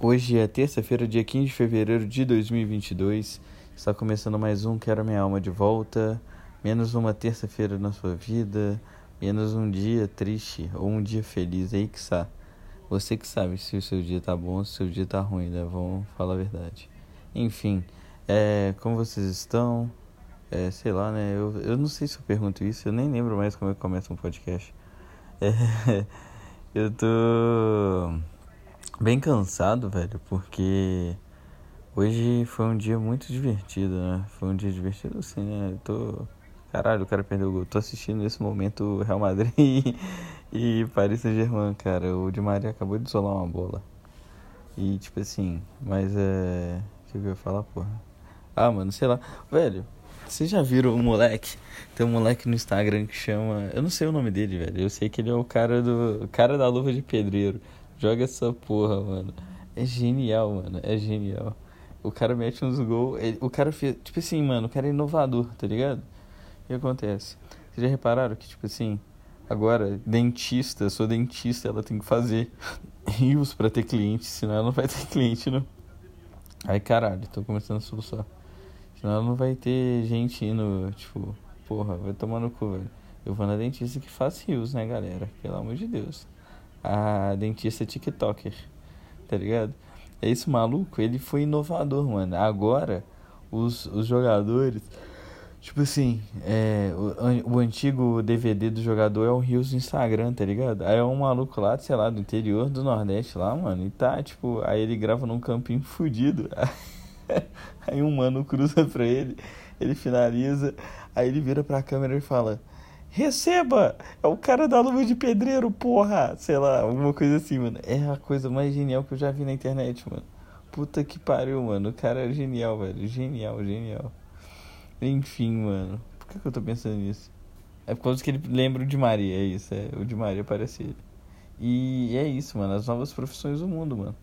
[0.00, 3.40] Hoje é terça-feira, dia 15 de fevereiro de 2022.
[3.74, 6.22] Está começando mais um Quero Minha Alma de Volta.
[6.62, 8.80] Menos uma terça-feira na sua vida.
[9.20, 11.74] Menos um dia triste ou um dia feliz.
[11.74, 12.30] Aí que sabe.
[12.88, 15.20] Você que sabe se o seu dia tá bom ou se o seu dia tá
[15.20, 15.66] ruim, né?
[15.68, 16.88] Vamos falar a verdade.
[17.34, 17.82] Enfim,
[18.28, 19.90] é, como vocês estão?
[20.48, 21.34] É, sei lá, né?
[21.34, 22.86] Eu, eu não sei se eu pergunto isso.
[22.86, 24.72] Eu nem lembro mais como é que começa um podcast.
[25.40, 26.06] É,
[26.72, 28.14] eu tô
[29.00, 31.16] bem cansado, velho, porque
[31.94, 34.24] hoje foi um dia muito divertido, né?
[34.38, 35.72] Foi um dia divertido assim, né?
[35.72, 36.26] Eu tô.
[36.72, 37.66] Caralho, o cara perdeu o gol.
[37.66, 39.52] Tô assistindo nesse momento Real Madrid
[40.52, 42.16] e Paris Saint-Germain, cara.
[42.16, 43.82] O Di Maria acabou de isolar uma bola.
[44.76, 46.80] E tipo assim, mas é.
[47.08, 47.90] O que eu ia falar, porra?
[48.54, 49.18] Ah, mano, sei lá.
[49.50, 49.84] Velho,
[50.26, 51.56] vocês já viram o moleque?
[51.94, 53.70] Tem um moleque no Instagram que chama.
[53.72, 54.80] Eu não sei o nome dele, velho.
[54.82, 56.24] Eu sei que ele é o cara do.
[56.24, 57.60] O cara da luva de pedreiro.
[57.98, 59.34] Joga essa porra, mano.
[59.74, 60.80] É genial, mano.
[60.84, 61.56] É genial.
[62.00, 63.20] O cara mete uns gols.
[63.20, 63.96] Ele, o cara fez.
[64.04, 65.98] Tipo assim, mano, o cara é inovador, tá ligado?
[65.98, 67.36] O que acontece?
[67.72, 69.00] Vocês já repararam que, tipo assim,
[69.50, 72.52] agora, dentista, sou dentista, ela tem que fazer
[73.08, 75.66] rios pra ter cliente, senão ela não vai ter cliente, não.
[76.66, 78.26] Aí, caralho, tô começando a solucionar.
[79.00, 81.34] Senão ela não vai ter gente indo, tipo,
[81.66, 82.90] porra, vai tomar no cu, velho.
[83.26, 85.28] Eu vou na dentista que faz rios, né, galera?
[85.42, 86.26] Pelo amor de Deus
[86.82, 88.54] a dentista TikToker,
[89.26, 89.74] tá ligado?
[90.20, 92.36] É isso, maluco, ele foi inovador, mano.
[92.36, 93.04] Agora,
[93.50, 94.82] os, os jogadores.
[95.60, 96.92] Tipo assim, é,
[97.44, 100.82] o, o antigo DVD do jogador é o Rios do Instagram, tá ligado?
[100.82, 104.22] Aí é um maluco lá, sei lá, do interior do Nordeste lá, mano, e tá,
[104.22, 106.48] tipo, aí ele grava num campinho fudido.
[107.86, 109.36] Aí um mano cruza pra ele,
[109.80, 110.74] ele finaliza,
[111.14, 112.60] aí ele vira pra câmera e fala:
[113.10, 113.96] Receba!
[114.22, 116.36] É o cara da luva de pedreiro, porra!
[116.36, 117.78] Sei lá, alguma coisa assim, mano.
[117.84, 120.22] É a coisa mais genial que eu já vi na internet, mano.
[120.70, 121.88] Puta que pariu, mano.
[121.88, 123.06] O cara é genial, velho.
[123.06, 124.12] Genial, genial.
[125.00, 126.00] Enfim, mano.
[126.18, 127.30] Por que, que eu tô pensando nisso?
[127.86, 129.72] É por causa que ele lembra o de Maria, é isso.
[129.72, 130.96] É, o de Maria parece ele.
[131.58, 132.74] E é isso, mano.
[132.74, 134.16] As novas profissões do mundo, mano.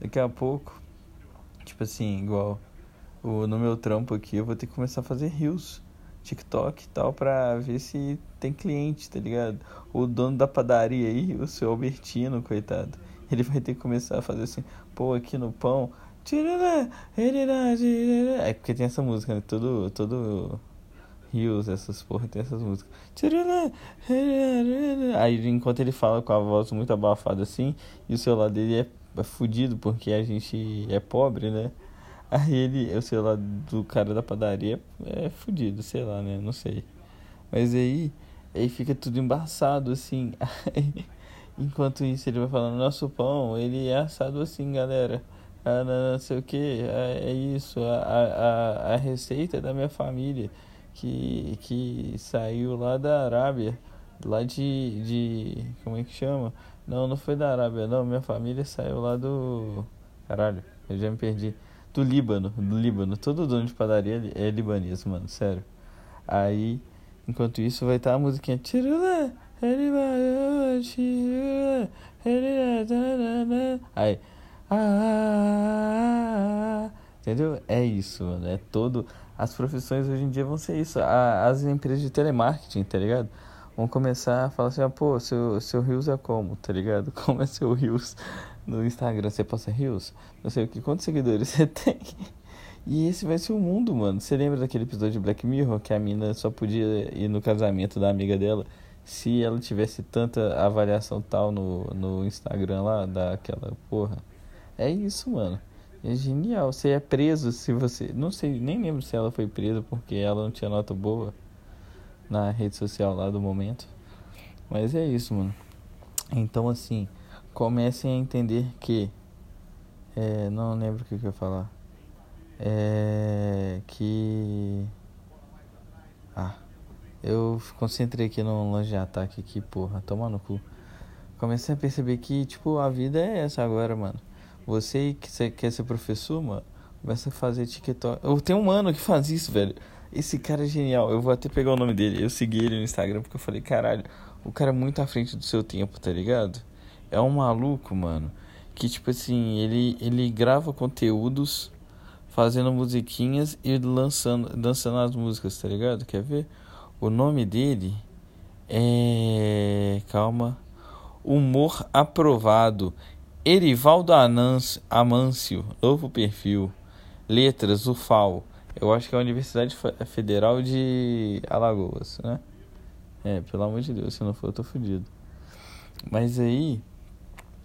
[0.00, 0.80] Daqui a pouco,
[1.64, 2.60] tipo assim, igual
[3.22, 5.82] o, no meu trampo aqui, eu vou ter que começar a fazer rios
[6.26, 9.58] TikTok e tal pra ver se tem cliente, tá ligado?
[9.92, 12.98] O dono da padaria aí, o seu Albertino, coitado,
[13.30, 14.64] ele vai ter que começar a fazer assim,
[14.94, 15.90] pô, aqui no pão.
[18.42, 19.42] É porque tem essa música, né?
[19.46, 20.60] Todo, todo
[21.32, 22.90] Rios, essas porra, tem essas músicas.
[25.18, 27.74] Aí enquanto ele fala com a voz muito abafada assim,
[28.08, 31.70] e o celular dele é, é fudido porque a gente é pobre, né?
[32.30, 36.38] Aí ele, sei lá, do cara da padaria é fudido, sei lá, né?
[36.40, 36.84] Não sei.
[37.52, 38.12] Mas aí,
[38.54, 40.32] aí fica tudo embaçado, assim.
[40.74, 41.04] Aí,
[41.58, 45.22] enquanto isso, ele vai falando: nosso pão, ele é assado assim, galera.
[45.64, 47.80] Ah, não, não sei o que, é, é, isso.
[47.80, 50.50] A, a, a receita da minha família
[50.94, 53.78] que, que saiu lá da Arábia,
[54.24, 55.66] lá de, de.
[55.84, 56.52] Como é que chama?
[56.86, 58.04] Não, não foi da Arábia, não.
[58.04, 59.84] Minha família saiu lá do.
[60.28, 61.54] Caralho, eu já me perdi
[61.96, 63.16] do Líbano, do Líbano.
[63.16, 65.64] Todo dono de padaria é libanês, mano, sério.
[66.28, 66.78] Aí,
[67.26, 68.58] enquanto isso, vai estar tá a musiquinha.
[73.96, 74.18] Aí.
[77.22, 77.62] Entendeu?
[77.66, 78.46] É isso, mano.
[78.46, 79.06] É todo.
[79.38, 81.00] As profissões hoje em dia vão ser isso.
[81.00, 83.28] As empresas de telemarketing, tá ligado?
[83.74, 87.10] Vão começar a falar assim, ah, pô, seu, seu Rios é como, tá ligado?
[87.24, 88.16] Como é seu Rios?
[88.66, 90.12] No Instagram você posta rios,
[90.42, 91.98] não sei o que, quantos seguidores você tem.
[92.86, 94.20] E esse vai ser o mundo, mano.
[94.20, 97.98] Você lembra daquele episódio de Black Mirror que a mina só podia ir no casamento
[97.98, 98.64] da amiga dela
[99.04, 104.18] se ela tivesse tanta avaliação tal no, no Instagram lá daquela porra?
[104.78, 105.60] É isso, mano.
[106.04, 106.72] É genial.
[106.72, 108.12] Você é preso se você.
[108.14, 111.34] Não sei, nem lembro se ela foi presa porque ela não tinha nota boa
[112.30, 113.88] na rede social lá do momento.
[114.70, 115.54] Mas é isso, mano.
[116.32, 117.08] Então, assim
[117.56, 119.10] comecem a entender que
[120.14, 121.72] é, não lembro o que, que eu ia falar.
[122.60, 124.84] É, que
[126.34, 126.54] ah
[127.22, 130.60] eu concentrei aqui no longe de ataque aqui porra toma no cu.
[131.38, 134.20] Comecei a perceber que tipo a vida é essa agora mano.
[134.66, 136.64] Você que quer ser professor mano
[137.00, 138.22] começa a fazer TikTok.
[138.22, 139.74] Eu tenho um mano que faz isso velho.
[140.12, 141.10] Esse cara é genial.
[141.10, 142.22] Eu vou até pegar o nome dele.
[142.22, 144.04] Eu segui ele no Instagram porque eu falei caralho
[144.44, 146.60] o cara é muito à frente do seu tempo tá ligado
[147.16, 148.30] é um maluco, mano,
[148.74, 151.72] que tipo assim, ele, ele grava conteúdos
[152.28, 156.04] fazendo musiquinhas e lançando, dançando as músicas, tá ligado?
[156.04, 156.46] Quer ver?
[157.00, 157.94] O nome dele
[158.68, 160.02] é.
[160.10, 160.58] Calma.
[161.24, 162.92] Humor Aprovado.
[163.44, 166.70] Erivaldo Anâncio, Amâncio, novo perfil.
[167.28, 168.44] Letras, UFAL.
[168.78, 169.74] Eu acho que é a Universidade
[170.04, 172.40] Federal de Alagoas, né?
[173.24, 175.04] É, pelo amor de Deus, se não for eu tô fudido.
[176.10, 176.80] Mas aí,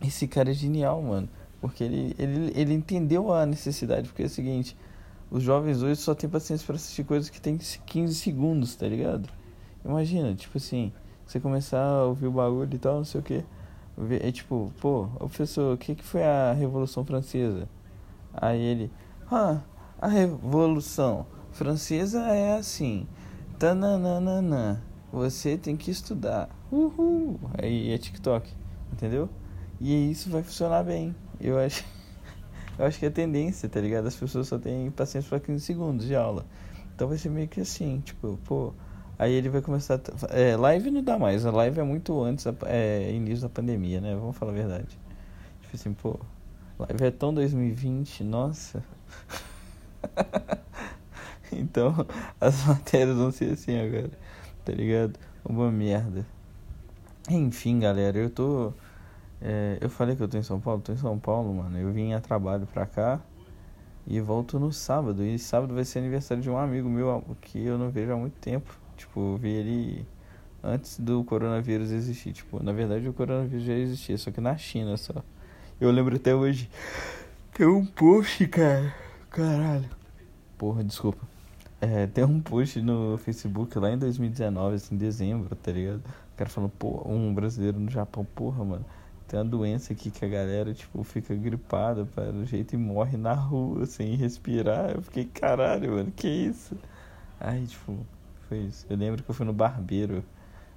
[0.02, 1.30] esse cara é genial, mano.
[1.60, 4.08] Porque ele, ele, ele entendeu a necessidade.
[4.08, 4.76] Porque é o seguinte,
[5.30, 9.30] os jovens hoje só tem paciência para assistir coisas que tem 15 segundos, tá ligado?
[9.86, 10.92] Imagina, tipo assim,
[11.26, 13.44] você começar a ouvir o bagulho e tal, não sei o que.
[14.22, 17.68] É tipo, pô, professor, o que, que foi a Revolução Francesa?
[18.34, 18.92] Aí ele,
[19.30, 19.62] ah,
[20.00, 23.06] a Revolução Francesa é assim,
[23.60, 24.82] tananana,
[25.12, 28.50] você tem que estudar, uhul, aí é TikTok,
[28.92, 29.30] entendeu?
[29.82, 31.84] E isso vai funcionar bem, eu acho,
[32.78, 34.08] eu acho que é tendência, tá ligado?
[34.08, 36.46] As pessoas só têm paciência para 15 segundos de aula,
[36.96, 38.74] então vai ser meio que assim, tipo, pô,
[39.22, 40.02] Aí ele vai começar.
[40.32, 41.46] A, é, live não dá mais.
[41.46, 44.16] A live é muito antes, é, início da pandemia, né?
[44.16, 44.98] Vamos falar a verdade.
[45.62, 46.20] Tipo assim, pô.
[46.80, 48.84] Live é tão 2020, nossa.
[51.54, 52.04] então,
[52.42, 54.10] as matérias vão ser assim agora.
[54.66, 55.20] Tá ligado?
[55.46, 56.26] Uma merda.
[57.30, 58.74] Enfim, galera, eu tô.
[59.42, 60.82] É, eu falei que eu tô em São Paulo?
[60.82, 61.78] Tô em São Paulo, mano.
[61.78, 63.20] Eu vim a trabalho pra cá
[64.06, 65.24] e volto no sábado.
[65.24, 68.36] E sábado vai ser aniversário de um amigo meu que eu não vejo há muito
[68.40, 68.72] tempo.
[68.96, 70.06] Tipo, vi ele
[70.64, 72.34] antes do coronavírus existir.
[72.34, 75.24] Tipo, na verdade o coronavírus já existia, só que na China só.
[75.80, 76.70] Eu lembro até hoje.
[77.54, 78.94] Tem um post, cara.
[79.30, 79.90] Caralho.
[80.58, 81.26] Porra, desculpa.
[81.82, 85.98] É, tem um post no Facebook lá em 2019, assim, em dezembro, tá ligado?
[85.98, 88.86] O cara falando, pô, um brasileiro no Japão, porra, mano.
[89.32, 93.16] Tem uma doença aqui que a galera, tipo, fica gripada, para o jeito e morre
[93.16, 94.92] na rua, sem respirar.
[94.92, 96.78] Eu fiquei, caralho, mano, que isso?
[97.40, 97.96] Aí, tipo,
[98.50, 98.86] foi isso.
[98.90, 100.22] Eu lembro que eu fui no barbeiro.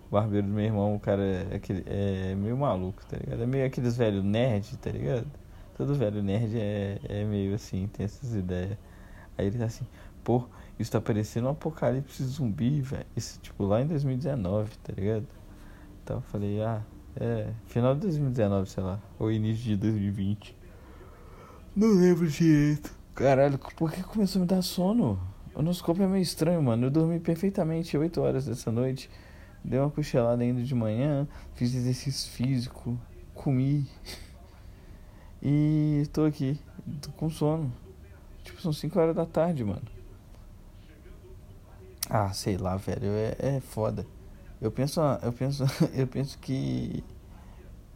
[0.08, 3.42] O barbeiro do meu irmão, o cara é, aquele, é meio maluco, tá ligado?
[3.42, 5.26] É meio aqueles velhos nerd, tá ligado?
[5.76, 8.78] Todo velho nerd é, é meio assim, tem essas ideias.
[9.36, 9.84] Aí ele tá assim,
[10.22, 10.46] pô,
[10.78, 13.06] isso tá parecendo um apocalipse zumbi, velho.
[13.16, 15.26] Isso, tipo, lá em 2019, tá ligado?
[16.04, 16.84] Então eu falei, ah,
[17.16, 20.56] é, final de 2019, sei lá, ou início de 2020.
[21.76, 22.94] Não lembro direito.
[23.14, 25.20] Caralho, por que começou a me dar sono?
[25.54, 26.86] O noscope é meio estranho, mano.
[26.86, 29.08] Eu dormi perfeitamente 8 horas dessa noite.
[29.62, 31.26] Dei uma cochilada ainda de manhã.
[31.54, 32.98] Fiz exercício físico.
[33.34, 33.86] Comi.
[35.46, 36.58] E tô aqui.
[37.02, 37.70] Tô com sono.
[38.42, 39.82] Tipo, são 5 horas da tarde, mano.
[42.08, 43.08] Ah, sei lá, velho.
[43.08, 44.06] É, é foda.
[44.64, 44.98] Eu penso.
[45.22, 45.64] Eu penso.
[45.94, 47.04] Eu penso que.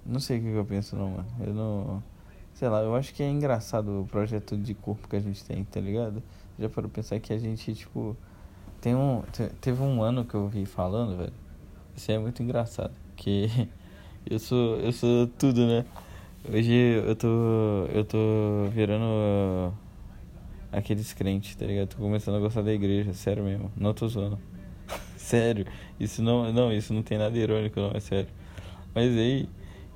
[0.04, 1.26] Não sei o que eu penso não, mano.
[1.40, 2.02] Eu não.
[2.54, 5.64] Sei lá, eu acho que é engraçado o projeto de corpo que a gente tem,
[5.64, 6.22] tá ligado?
[6.58, 8.14] Já para pensar que a gente, tipo.
[8.82, 9.22] Tem um.
[9.62, 11.32] Teve um ano que eu vi falando, velho.
[11.96, 12.92] Isso é muito engraçado.
[13.16, 13.48] Que
[14.28, 14.76] eu sou.
[14.76, 15.86] Eu sou tudo, né?
[16.52, 17.28] Hoje eu tô.
[17.94, 19.72] Eu tô virando.
[20.70, 21.88] aqueles crentes, tá ligado?
[21.88, 23.72] Tô começando a gostar da igreja, sério mesmo.
[23.74, 24.38] Não tô zoando.
[25.28, 25.66] Sério.
[26.00, 26.52] Isso não.
[26.52, 28.28] Não, isso não tem nada irônico, não, é sério.
[28.94, 29.48] Mas aí.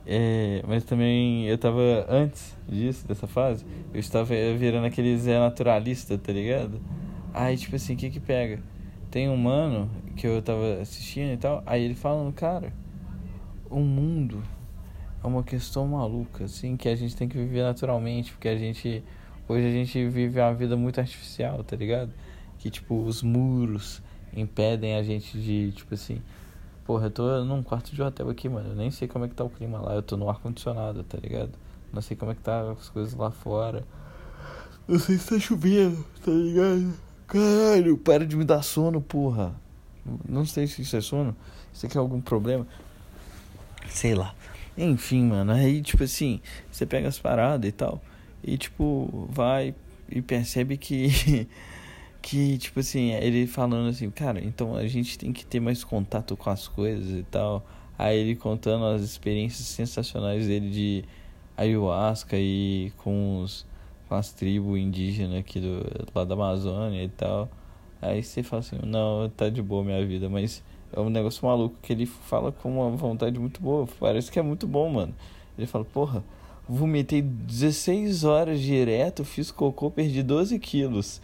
[0.05, 3.64] É, mas também eu tava antes disso, dessa fase,
[3.94, 6.81] eu estava virando aquele Zé naturalista, tá ligado?
[7.32, 8.61] Aí, tipo assim, o que que pega?
[9.12, 12.73] Tem um mano que eu tava assistindo e tal, aí ele falando, cara,
[13.70, 14.43] o mundo
[15.23, 19.05] é uma questão maluca, assim, que a gente tem que viver naturalmente, porque a gente,
[19.46, 22.12] hoje a gente vive uma vida muito artificial, tá ligado?
[22.58, 24.03] Que, tipo, os muros
[24.34, 26.20] impedem a gente de, tipo assim,
[26.84, 28.70] Porra, eu tô num quarto de hotel aqui, mano.
[28.70, 29.94] Eu nem sei como é que tá o clima lá.
[29.94, 31.53] Eu tô no ar-condicionado, tá ligado?
[31.93, 33.84] Não sei como é que tá as coisas lá fora.
[34.89, 36.93] Não sei se tá chovendo, tá ligado?
[37.29, 39.55] Caralho, para de me dar sono, porra.
[40.29, 41.36] Não sei se isso é sono.
[41.72, 42.67] Se aqui é algum problema.
[43.89, 44.34] Sei lá.
[44.77, 45.53] Enfim, mano.
[45.53, 48.03] Aí, tipo assim, você pega as paradas e tal.
[48.43, 49.72] E, tipo, vai
[50.10, 51.46] e percebe que.
[52.22, 56.36] que, tipo assim, ele falando assim, cara, então a gente tem que ter mais contato
[56.36, 57.67] com as coisas e tal.
[57.98, 61.05] Aí ele contando as experiências sensacionais dele de
[61.56, 63.67] ayahuasca e com, os,
[64.08, 67.48] com as tribos indígenas aqui do, lá da Amazônia e tal.
[68.00, 70.62] Aí você fala assim, não, tá de boa minha vida, mas
[70.93, 73.86] é um negócio maluco que ele fala com uma vontade muito boa.
[73.98, 75.14] Parece que é muito bom, mano.
[75.58, 76.24] Ele fala, porra,
[76.69, 81.20] vomitei 16 horas direto, fiz cocô, perdi 12 quilos.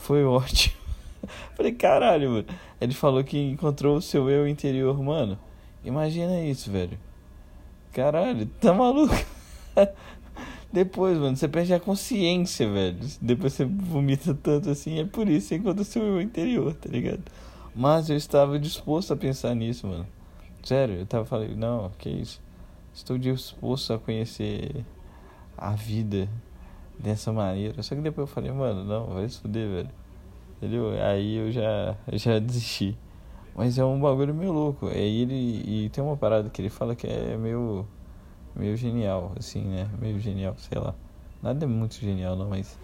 [0.00, 0.74] Foi ótimo.
[1.54, 2.46] Falei, caralho, mano.
[2.80, 5.38] Ele falou que encontrou o seu eu interior, mano.
[5.84, 6.98] Imagina isso, velho.
[7.92, 9.14] Caralho, tá maluco?
[10.72, 12.98] Depois, mano, você perde a consciência, velho.
[13.20, 16.88] Depois você vomita tanto assim, é por isso que encontra o seu eu interior, tá
[16.88, 17.22] ligado?
[17.74, 20.06] Mas eu estava disposto a pensar nisso, mano.
[20.62, 22.40] Sério, eu tava falando, não, que isso.
[22.94, 24.84] Estou disposto a conhecer
[25.58, 26.28] a vida
[27.02, 27.82] dessa maneira.
[27.82, 29.90] Só que depois eu falei, mano, não, vai fuder, velho.
[30.56, 30.90] Entendeu?
[31.02, 32.96] Aí eu já, já desisti.
[33.54, 34.88] Mas é um bagulho meio louco.
[34.88, 35.62] Aí ele.
[35.66, 37.86] E tem uma parada que ele fala que é meio.
[38.54, 39.88] meio genial, assim, né?
[40.00, 40.94] Meio genial, sei lá.
[41.42, 42.78] Nada é muito genial, não, mas.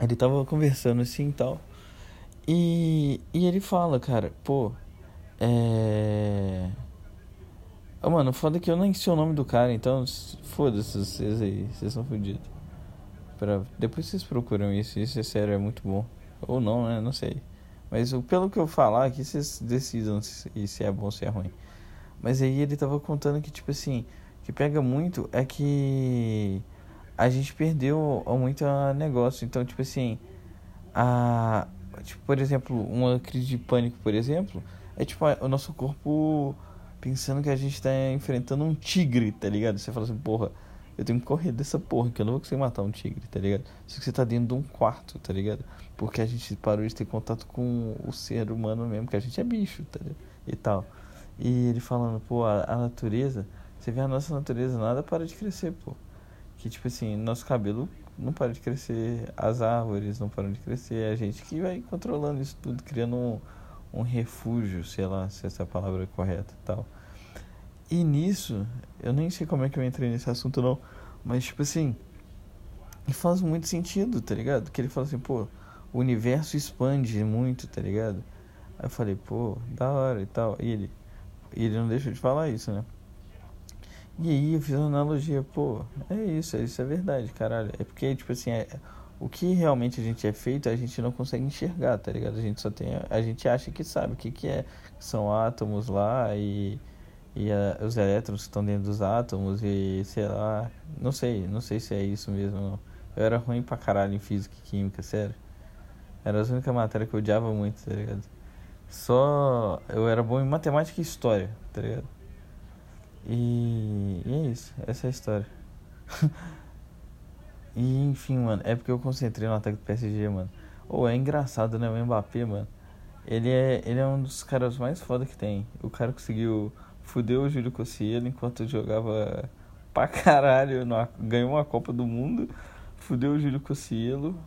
[0.00, 1.60] Ele tava conversando assim e tal.
[2.48, 4.72] E, e ele fala, cara, pô,
[5.38, 6.70] é.
[8.02, 10.04] Mano, foda que eu nem sei o nome do cara, então
[10.42, 12.51] foda-se vocês aí, vocês são fodidos.
[13.42, 13.60] Pra...
[13.76, 16.06] Depois vocês procuram isso, isso é sério, é muito bom.
[16.42, 17.00] Ou não, né?
[17.00, 17.42] Não sei.
[17.90, 21.28] Mas pelo que eu falar aqui, vocês decidam se, se é bom ou se é
[21.28, 21.50] ruim.
[22.20, 24.06] Mas aí ele tava contando que, tipo assim,
[24.44, 26.62] que pega muito é que
[27.18, 29.44] a gente perdeu muito negócio.
[29.44, 30.20] Então, tipo assim,
[30.94, 31.66] a,
[32.04, 34.62] tipo, por exemplo, uma crise de pânico, por exemplo,
[34.96, 36.54] é tipo o nosso corpo
[37.00, 39.78] pensando que a gente tá enfrentando um tigre, tá ligado?
[39.78, 40.52] Você fala assim, porra,
[41.02, 43.38] eu tenho que correr dessa porra, que eu não vou conseguir matar um tigre, tá
[43.38, 43.64] ligado?
[43.86, 45.64] Só que você tá dentro de um quarto, tá ligado?
[45.96, 49.40] Porque a gente parou de ter contato com o ser humano mesmo, que a gente
[49.40, 50.16] é bicho, tá ligado?
[50.46, 50.86] E tal.
[51.38, 53.46] E ele falando, pô, a, a natureza,
[53.78, 55.94] você vê a nossa natureza, nada para de crescer, pô.
[56.58, 61.10] Que tipo assim, nosso cabelo não para de crescer, as árvores não param de crescer,
[61.10, 63.40] é a gente que vai controlando isso tudo, criando um
[63.92, 66.86] um refúgio, sei lá se essa palavra é correta e tal.
[67.92, 68.66] E nisso,
[69.02, 70.78] eu nem sei como é que eu entrei nesse assunto não,
[71.22, 71.94] mas tipo assim,
[73.10, 74.70] faz muito sentido, tá ligado?
[74.70, 75.46] Que ele fala assim, pô,
[75.92, 78.24] o universo expande muito, tá ligado?
[78.78, 80.56] Aí eu falei, pô, da hora e tal.
[80.58, 80.90] E ele,
[81.54, 82.82] ele não deixou de falar isso, né?
[84.18, 87.72] E aí eu fiz uma analogia, pô, é isso, isso é verdade, caralho.
[87.78, 88.68] É porque, tipo assim, é,
[89.20, 92.38] o que realmente a gente é feito a gente não consegue enxergar, tá ligado?
[92.38, 92.88] A gente só tem.
[93.10, 94.64] A gente acha que sabe o que, que é.
[94.98, 96.80] São átomos lá e,
[97.34, 100.70] e a, os elétrons que estão dentro dos átomos e sei lá.
[101.00, 102.60] Não sei, não sei se é isso mesmo.
[102.60, 102.80] Não.
[103.16, 105.34] Eu era ruim pra caralho em física e química, sério.
[106.24, 108.22] Era a única matéria que eu odiava muito, tá ligado?
[108.88, 112.08] Só eu era bom em matemática e história, tá ligado?
[113.26, 115.46] E, e é isso, essa é a história.
[117.74, 120.50] E enfim, mano, é porque eu concentrei no ataque do PSG, mano.
[120.88, 121.88] Ou oh, é engraçado, né?
[121.88, 122.68] O Mbappé, mano.
[123.26, 125.66] Ele é, ele é um dos caras mais foda que tem.
[125.82, 129.48] O cara conseguiu fuder o Júlio Cossielo enquanto jogava
[129.92, 130.86] pra caralho.
[131.18, 132.48] Ganhou uma Copa do Mundo.
[132.96, 134.38] Fudeu o Júlio Cossielo.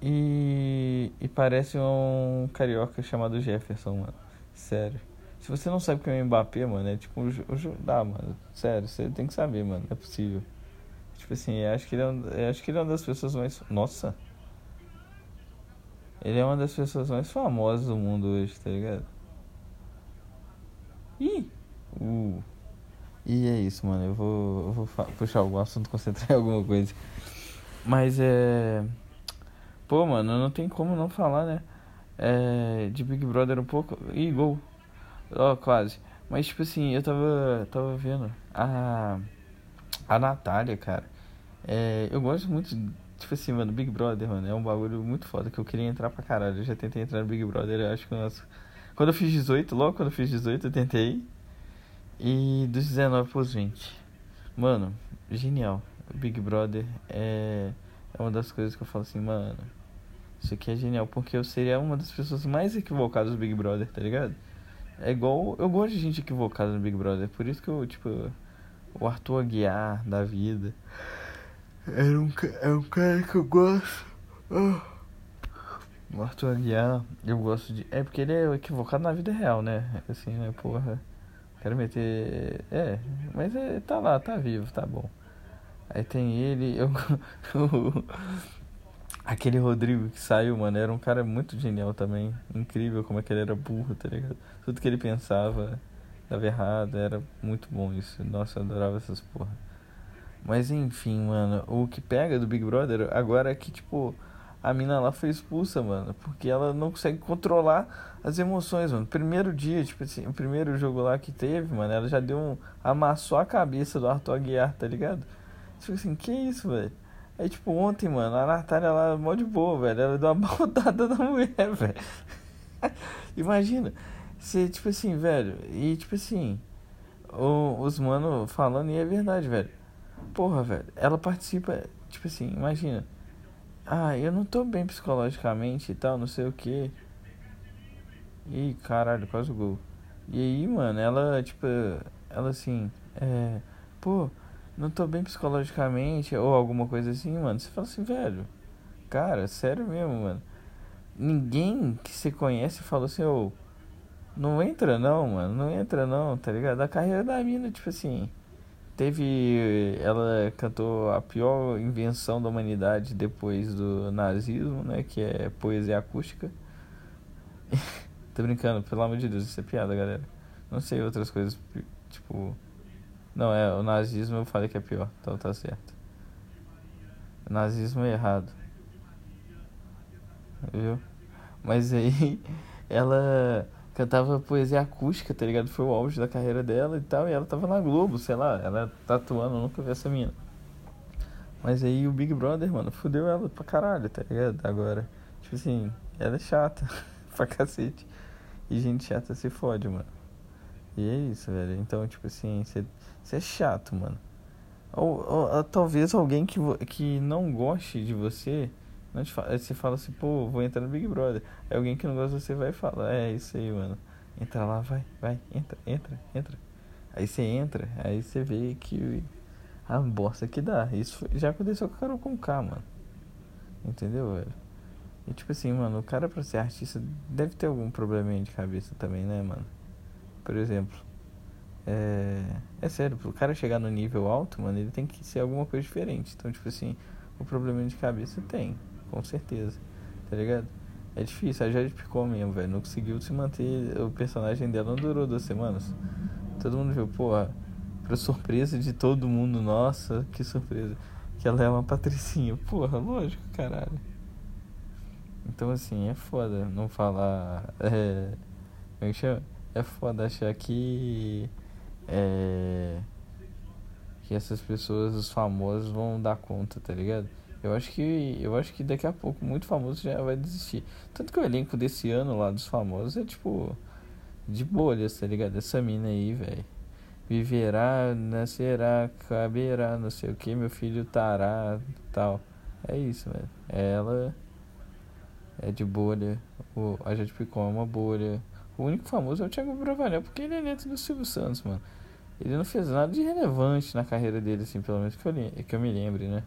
[0.00, 4.14] E, e parece um carioca chamado Jefferson, mano.
[4.52, 5.00] Sério.
[5.38, 8.36] Se você não sabe quem é o Mbappé, mano, é tipo o, dá, mano.
[8.54, 9.84] Sério, você tem que saber, mano.
[9.90, 10.42] É possível.
[11.18, 13.62] Tipo assim, acho que ele é, um, acho que ele é uma das pessoas mais.
[13.70, 14.14] Nossa!
[16.24, 19.04] Ele é uma das pessoas mais famosas do mundo hoje, tá ligado?
[21.22, 21.48] Ih!
[22.00, 22.42] Uh.
[23.24, 24.04] E é isso, mano.
[24.04, 26.92] Eu vou, eu vou puxar algum assunto, concentrar em alguma coisa.
[27.86, 28.84] Mas é.
[29.86, 31.62] Pô, mano, não tem como não falar, né?
[32.18, 33.96] É, de Big Brother um pouco.
[34.12, 34.58] Ih, gol!
[35.34, 35.98] Ó, oh, quase.
[36.28, 39.20] Mas, tipo assim, eu tava, tava vendo a.
[40.08, 41.04] A Natália, cara.
[41.66, 42.70] É, eu gosto muito,
[43.18, 46.10] tipo assim, mano, Big Brother, mano, é um bagulho muito foda que eu queria entrar
[46.10, 46.58] pra caralho.
[46.58, 48.42] Eu já tentei entrar no Big Brother, eu acho que nossa.
[48.94, 51.22] Quando eu fiz 18, logo quando eu fiz 18, eu tentei.
[52.20, 53.92] E dos 19 pros 20.
[54.56, 54.94] Mano,
[55.30, 55.82] genial.
[56.14, 57.70] Big Brother é,
[58.12, 59.58] é uma das coisas que eu falo assim, mano.
[60.42, 63.88] Isso aqui é genial, porque eu seria uma das pessoas mais equivocadas do Big Brother,
[63.88, 64.34] tá ligado?
[65.00, 65.56] É igual.
[65.58, 68.30] Eu gosto de gente equivocada no Big Brother, por isso que eu, tipo.
[68.94, 70.74] O Arthur Aguiar da vida.
[71.86, 72.30] Era um,
[72.60, 74.06] é um cara que eu gosto.
[74.50, 74.91] Oh.
[76.14, 77.86] O Arthur Aguiar, eu gosto de.
[77.90, 80.02] É porque ele é equivocado na vida real, né?
[80.08, 80.52] Assim, né?
[80.60, 81.00] Porra.
[81.62, 82.64] Quero meter.
[82.70, 82.98] É,
[83.34, 85.08] mas é, tá lá, tá vivo, tá bom.
[85.88, 86.90] Aí tem ele, eu.
[89.24, 92.34] Aquele Rodrigo que saiu, mano, era um cara muito genial também.
[92.54, 94.36] Incrível como é que ele era burro, tá ligado?
[94.64, 95.78] Tudo que ele pensava
[96.28, 98.24] dava errado, era muito bom isso.
[98.24, 99.50] Nossa, eu adorava essas porra.
[100.44, 104.14] Mas enfim, mano, o que pega do Big Brother agora é que, tipo,
[104.62, 109.06] a mina lá foi expulsa, mano, porque ela não consegue controlar as emoções, mano.
[109.06, 112.56] Primeiro dia, tipo assim, o primeiro jogo lá que teve, mano, ela já deu um.
[112.82, 115.24] amassou a cabeça do Arthur Aguiar, tá ligado?
[115.80, 116.92] Tipo assim, que isso, velho?
[117.38, 120.00] Aí, tipo, ontem, mano, a Natália lá, mó de boa, velho.
[120.00, 121.94] Ela deu uma baldada na mulher, velho.
[123.36, 123.92] Imagina,
[124.38, 126.60] você, tipo assim, velho, e tipo assim,
[127.32, 129.82] o, os mano falando, e é verdade, velho
[130.34, 133.04] Porra, velho, ela participa, tipo assim, imagina.
[133.84, 136.90] Ah, eu não tô bem psicologicamente e tal, não sei o que.
[138.50, 139.78] Ih, caralho, quase o gol.
[140.28, 141.66] E aí, mano, ela, tipo,
[142.30, 143.60] ela assim, é.
[144.00, 144.30] Pô,
[144.76, 148.46] não tô bem psicologicamente, ou alguma coisa assim, mano, você fala assim, velho,
[149.10, 150.42] cara, sério mesmo, mano.
[151.16, 153.52] Ninguém que você conhece falou assim, ô, oh,
[154.36, 156.80] não entra não, mano, não entra não, tá ligado?
[156.80, 158.30] A carreira da mina, tipo assim,
[159.02, 159.98] teve.
[160.00, 165.02] Ela cantou a pior invenção da humanidade depois do nazismo, né?
[165.02, 166.50] Que é poesia acústica.
[168.34, 170.22] Tô brincando, pelo amor de Deus, isso é piada, galera.
[170.70, 171.58] Não sei outras coisas,
[172.08, 172.56] tipo.
[173.34, 175.94] Não, é, o nazismo eu falei que é pior, então tá certo.
[177.48, 178.52] O nazismo é errado.
[180.72, 180.98] Viu?
[181.64, 182.40] Mas aí,
[182.88, 185.68] ela cantava poesia acústica, tá ligado?
[185.68, 188.60] Foi o auge da carreira dela e tal, e ela tava na Globo, sei lá,
[188.62, 190.32] ela atuando, eu nunca vi essa mina.
[191.62, 194.58] Mas aí o Big Brother, mano, fudeu ela pra caralho, tá ligado?
[194.64, 195.08] Agora,
[195.40, 196.88] tipo assim, ela é chata
[197.36, 198.06] pra cacete.
[198.68, 200.06] E gente chata se fode, mano.
[200.96, 201.74] E é isso, velho.
[201.76, 204.18] Então, tipo assim, você é chato, mano.
[204.92, 208.70] Ou, ou, ou, talvez alguém que, que não goste de você
[209.30, 211.42] fala, aí você fala assim, pô, vou entrar no Big Brother.
[211.70, 213.98] Aí alguém que não gosta de você vai falar, é isso aí, mano.
[214.40, 216.58] Entra lá, vai, vai, entra, entra, entra.
[217.14, 219.22] Aí você entra, aí você vê que
[219.86, 220.88] a bosta que dá.
[220.92, 222.82] Isso já aconteceu com o Carol com K, mano.
[223.84, 224.52] Entendeu, velho?
[225.28, 228.94] E tipo assim, mano, o cara pra ser artista deve ter algum probleminha de cabeça
[228.98, 229.64] também, né, mano?
[230.42, 230.98] Por exemplo,
[231.86, 232.42] é,
[232.80, 235.82] é sério, pro cara chegar no nível alto, mano, ele tem que ser alguma coisa
[235.82, 236.34] diferente.
[236.36, 236.96] Então, tipo assim,
[237.38, 238.76] o probleminha de cabeça tem
[239.12, 239.78] com certeza.
[240.28, 240.66] Tá ligado?
[241.14, 242.68] É difícil, a Jade Picou mesmo, velho.
[242.68, 244.00] Não conseguiu se manter.
[244.00, 245.94] O personagem dela não durou duas semanas.
[246.58, 247.54] Todo mundo viu, porra,
[248.04, 250.96] pra surpresa de todo mundo, nossa, que surpresa.
[251.38, 252.56] Que ela é uma patricinha.
[252.56, 254.00] Porra, lógico, caralho.
[255.46, 257.74] Então, assim, é foda não falar.
[257.78, 258.34] É.
[258.98, 259.42] Como é que chama?
[259.74, 261.50] É foda achar que.
[262.08, 263.00] É.
[264.22, 267.28] Que essas pessoas, os famosos, vão dar conta, tá ligado?
[267.62, 270.82] Eu acho que eu acho que daqui a pouco muito famoso já vai desistir.
[271.14, 273.76] Tanto que o elenco desse ano lá dos famosos é tipo
[274.48, 275.56] de bolhas, tá ligado?
[275.56, 276.64] Essa mina aí, velho.
[277.28, 281.78] Viverá, nascerá, caberá, não sei o que, meu filho tará,
[282.10, 282.40] tal.
[282.86, 283.48] É isso, velho.
[283.68, 284.34] Ela
[285.60, 286.38] é de bolha.
[286.76, 288.42] O, a gente ficou uma bolha.
[288.76, 291.80] O único famoso é o Thiago Bravanel, porque ele é neto do Silvio Santos, mano.
[292.40, 295.32] Ele não fez nada de relevante na carreira dele, assim, pelo menos que eu,
[295.64, 296.42] que eu me lembre, né?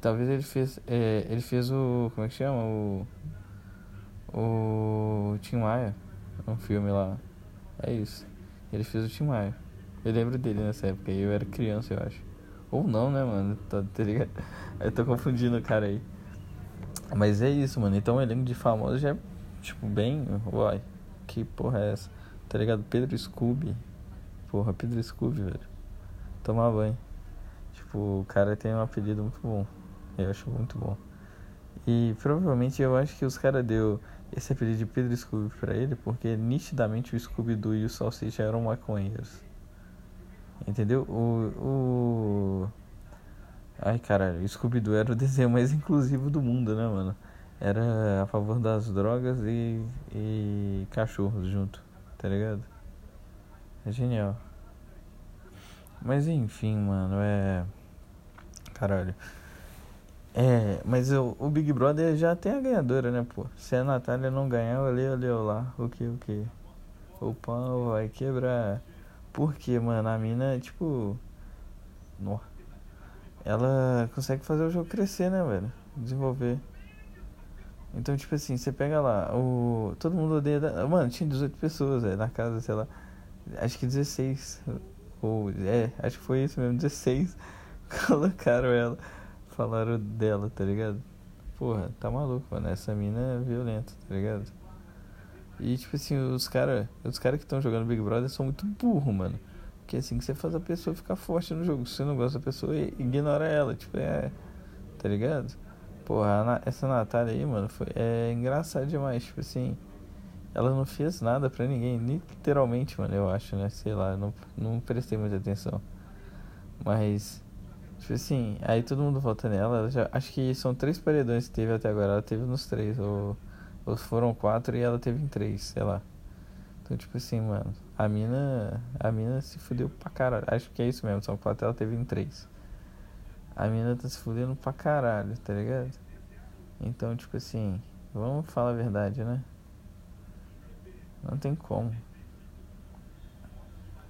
[0.00, 0.80] Talvez ele fez.
[0.86, 2.10] É, ele fez o.
[2.14, 2.62] Como é que chama?
[2.62, 3.06] O.
[4.32, 5.38] O.
[5.40, 5.94] Tim Maia.
[6.46, 7.16] Um filme lá.
[7.82, 8.26] É isso.
[8.72, 9.54] Ele fez o Tim Maia.
[10.04, 11.10] Eu lembro dele nessa época.
[11.10, 12.22] Eu era criança, eu acho.
[12.70, 13.56] Ou não, né, mano?
[13.68, 14.30] Tá, tá ligado?
[14.78, 16.00] Eu tô confundindo o cara aí.
[17.14, 17.96] Mas é isso, mano.
[17.96, 19.16] Então o elenco de famosos já é,
[19.60, 20.24] tipo, bem.
[20.52, 20.80] Uai,
[21.26, 22.08] que porra é essa?
[22.48, 22.84] Tá ligado?
[22.88, 23.76] Pedro Scooby.
[24.48, 25.60] Porra, Pedro Scooby, velho.
[26.42, 26.96] Tomar banho.
[27.90, 29.66] Tipo, o cara tem um apelido muito bom.
[30.16, 30.96] Eu acho muito bom.
[31.84, 34.00] E provavelmente eu acho que os caras deu
[34.36, 38.62] esse apelido de Pedro Scooby pra ele porque nitidamente o Scooby-Doo e o Salsicha eram
[38.62, 39.42] maconheiros.
[40.68, 41.02] Entendeu?
[41.08, 41.52] O.
[41.58, 42.68] o...
[43.80, 47.16] Ai caralho, o Scooby-Doo era o desenho mais inclusivo do mundo, né, mano?
[47.60, 51.82] Era a favor das drogas e, e cachorros junto,
[52.16, 52.62] tá ligado?
[53.84, 54.36] É genial.
[56.00, 57.64] Mas enfim, mano, é.
[58.80, 59.14] Caralho.
[60.34, 63.44] É, mas o, o Big Brother já tem a ganhadora, né, pô?
[63.54, 65.74] Se a Natália não ganhar, olha, olha lá.
[65.76, 66.46] O que, o que?
[67.20, 68.80] O pão vai quebrar.
[69.34, 70.08] Por quê, mano?
[70.08, 71.14] A mina, tipo.
[72.18, 72.40] No.
[73.44, 75.70] Ela consegue fazer o jogo crescer, né, velho?
[75.94, 76.58] Desenvolver.
[77.94, 79.94] Então, tipo assim, você pega lá, o.
[79.98, 80.58] Todo mundo odeia.
[80.88, 82.86] Mano, tinha 18 pessoas, na casa, sei lá.
[83.58, 84.62] Acho que 16.
[85.20, 85.50] Ou.
[85.50, 87.36] É, acho que foi isso mesmo, 16.
[88.06, 88.98] Colocaram ela
[89.60, 91.02] falaram dela, tá ligado?
[91.58, 92.68] Porra, tá maluco, mano.
[92.68, 94.44] Essa mina é violenta, tá ligado?
[95.58, 99.12] E tipo assim, os caras os cara que estão jogando Big Brother são muito burro,
[99.12, 99.38] mano.
[99.80, 101.84] Porque assim que você faz a pessoa ficar forte no jogo.
[101.84, 103.74] Se você não gosta da pessoa, ignora ela.
[103.74, 104.30] Tipo, é.
[104.96, 105.54] Tá ligado?
[106.06, 109.24] Porra, essa Natália aí, mano, foi, é engraçado demais.
[109.24, 109.76] Tipo assim,
[110.54, 111.98] ela não fez nada pra ninguém.
[111.98, 113.68] Literalmente, mano, eu acho, né?
[113.68, 115.82] Sei lá, não, não prestei muita atenção.
[116.82, 117.42] Mas
[118.00, 119.90] Tipo assim, aí todo mundo vota nela.
[119.90, 122.12] Já, acho que são três paredões que teve até agora.
[122.12, 122.98] Ela teve nos três.
[122.98, 123.36] Ou,
[123.86, 126.02] ou foram quatro e ela teve em três, sei lá.
[126.82, 128.82] Então, tipo assim, mano, a mina.
[128.98, 130.44] A mina se fudeu pra caralho.
[130.48, 132.48] Acho que é isso mesmo, são quatro ela teve em três.
[133.54, 135.90] A mina tá se fudendo pra caralho, tá ligado?
[136.80, 137.80] Então, tipo assim,
[138.14, 139.44] vamos falar a verdade, né?
[141.22, 141.94] Não tem como.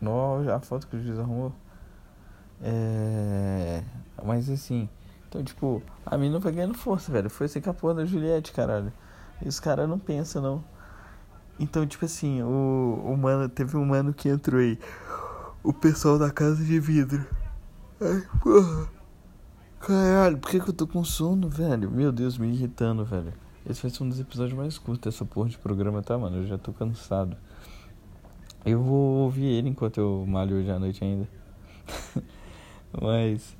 [0.02, 1.52] Olha a foto que o juiz arrumou.
[2.62, 3.82] É.
[4.24, 4.88] Mas assim.
[5.28, 7.30] Então, tipo, a mina vai ganhando força, velho.
[7.30, 8.92] Foi a porra da Juliette, caralho.
[9.40, 10.64] E os caras não pensam, não.
[11.58, 13.48] Então, tipo assim, o, o mano.
[13.48, 14.78] Teve um mano que entrou aí.
[15.62, 17.24] O pessoal da casa de vidro.
[18.00, 18.88] Ai, porra.
[19.80, 21.90] Caralho, por que, que eu tô com sono, velho?
[21.90, 23.32] Meu Deus, me irritando, velho.
[23.68, 26.38] Esse vai ser um dos episódios mais curtos dessa porra de programa, tá, mano?
[26.38, 27.36] Eu já tô cansado.
[28.64, 31.28] Eu vou ouvir ele enquanto eu malho hoje à noite ainda.
[32.92, 33.56] Mas,